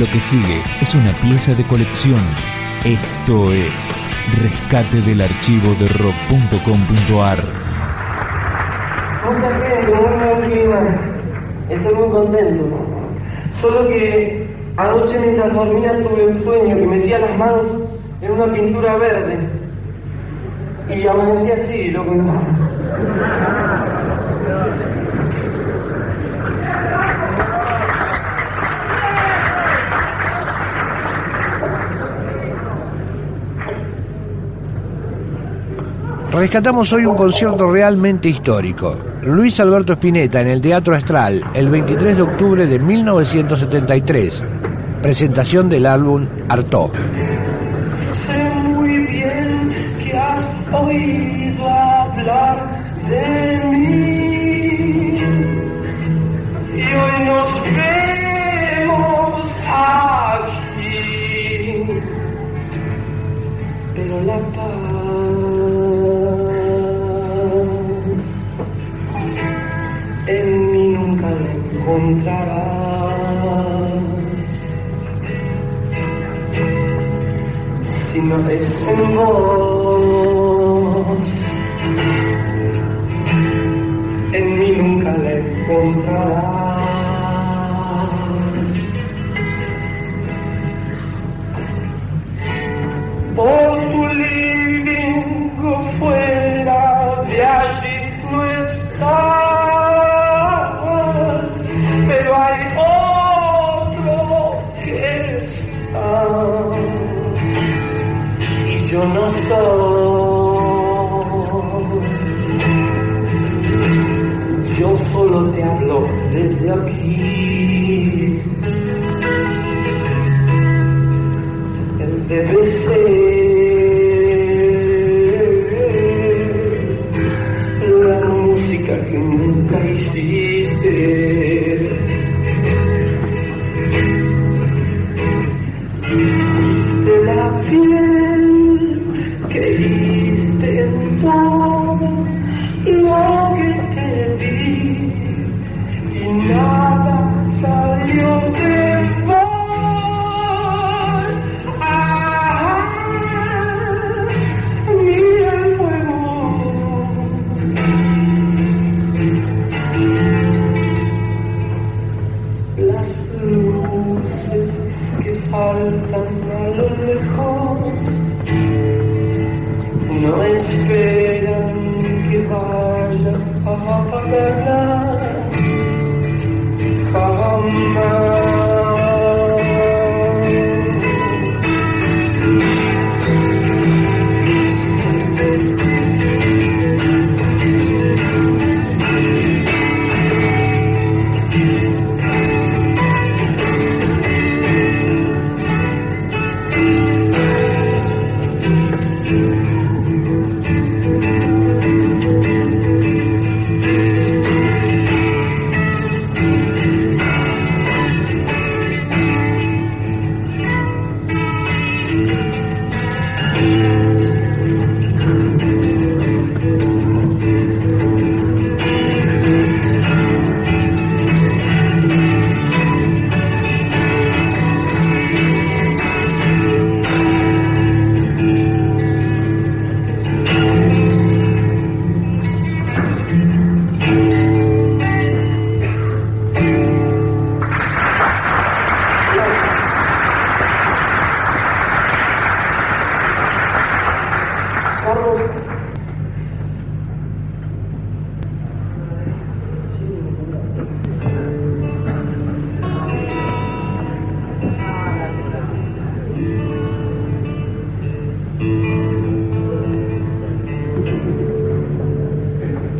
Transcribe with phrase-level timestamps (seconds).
[0.00, 2.20] Lo que sigue es una pieza de colección.
[2.86, 4.00] Esto es
[4.40, 7.36] Rescate del archivo de rock.com.ar.
[9.26, 9.36] Muy
[10.24, 10.80] buen clima.
[11.68, 12.64] Estoy muy contento.
[13.60, 14.48] Solo que
[14.78, 17.66] anoche mientras dormía tuve un sueño que metía las manos
[18.22, 19.38] en una pintura verde.
[20.88, 22.14] Y amanecí así, loco.
[36.40, 38.96] Rescatamos hoy un concierto realmente histórico.
[39.24, 44.42] Luis Alberto Spinetta en el Teatro Astral el 23 de octubre de 1973.
[45.02, 46.92] Presentación del álbum Artó.
[48.26, 55.18] Sé muy bien que has oído hablar de mí.
[56.74, 57.99] Y hoy nos
[78.12, 81.06] Si no es en vos,
[84.32, 86.50] en mí nunca la encontrarás.
[93.36, 93.79] Por
[115.30, 118.40] solo te hablo desde aquí.
[122.28, 123.10] Debe ser
[128.02, 131.69] la música que nunca hiciste.
[177.12, 178.09] Come,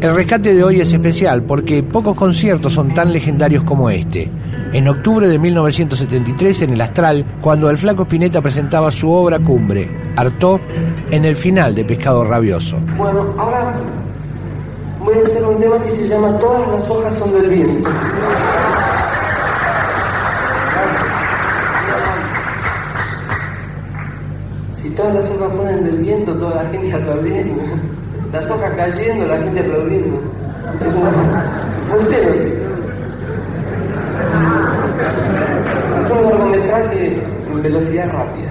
[0.00, 4.30] El rescate de hoy es especial porque pocos conciertos son tan legendarios como este.
[4.72, 9.90] En octubre de 1973 en el Astral, cuando el flaco Spinetta presentaba su obra cumbre,
[10.16, 10.58] Artó,
[11.10, 12.78] en el final de Pescado Rabioso.
[12.96, 13.74] Bueno, ahora
[15.04, 17.90] voy a hacer un tema que se llama Todas las hojas son del viento.
[24.82, 27.62] Si todas las hojas fueran del viento, toda la gente aplaudiendo
[28.32, 30.20] las hojas cayendo, la gente aplaudiendo.
[30.80, 31.10] Es una...
[31.88, 32.62] No lo que es.
[36.10, 38.50] Un largometraje en velocidad rápida.